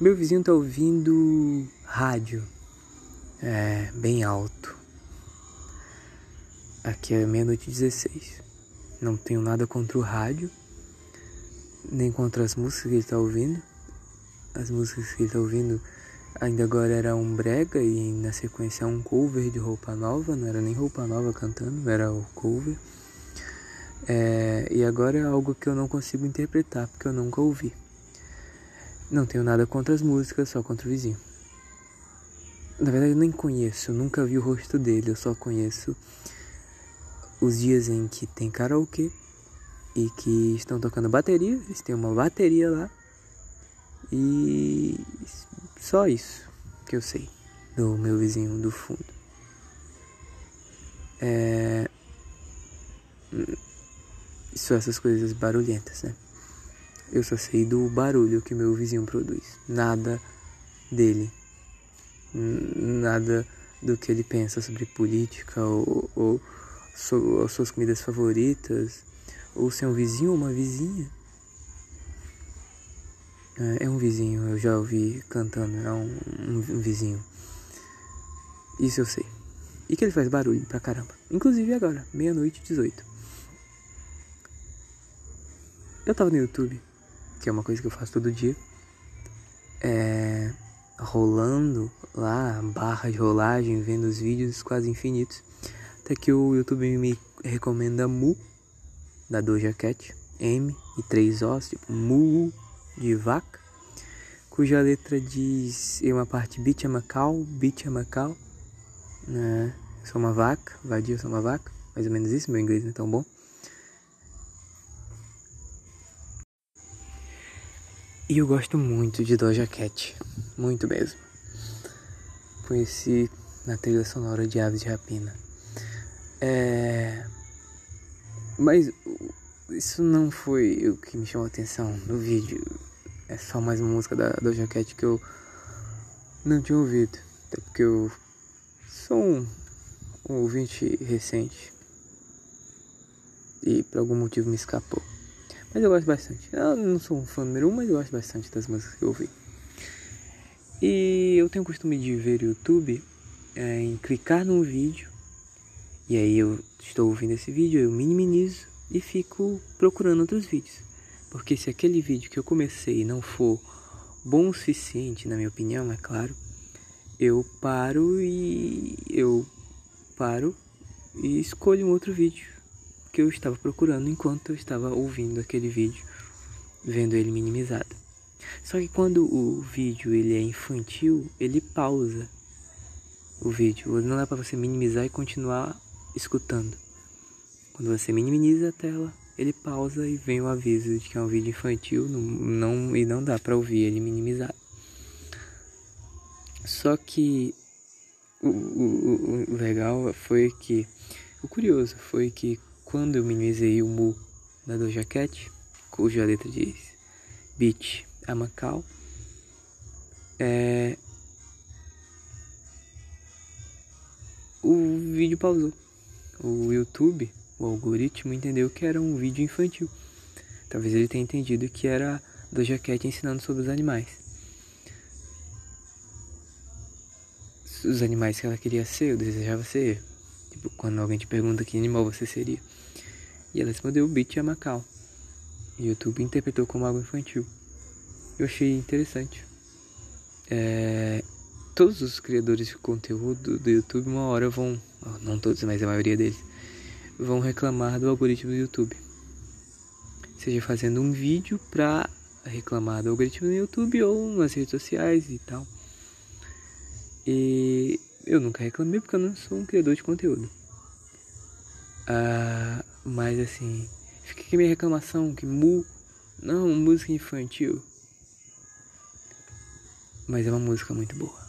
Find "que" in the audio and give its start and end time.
12.82-12.96, 15.14-15.24, 25.56-25.68, 38.06-38.26, 40.10-40.54, 46.86-46.96, 58.42-58.54, 63.96-64.12, 79.96-80.04, 87.40-87.48, 87.80-87.86, 96.14-96.32, 130.98-131.16, 134.94-135.06, 148.94-149.02, 162.30-162.38, 173.18-173.22, 178.78-178.86, 191.08-191.18, 196.96-197.52, 200.60-200.86, 202.30-202.60, 218.70-218.86, 221.68-221.86, 228.40-228.46, 231.64-231.76, 265.34-265.44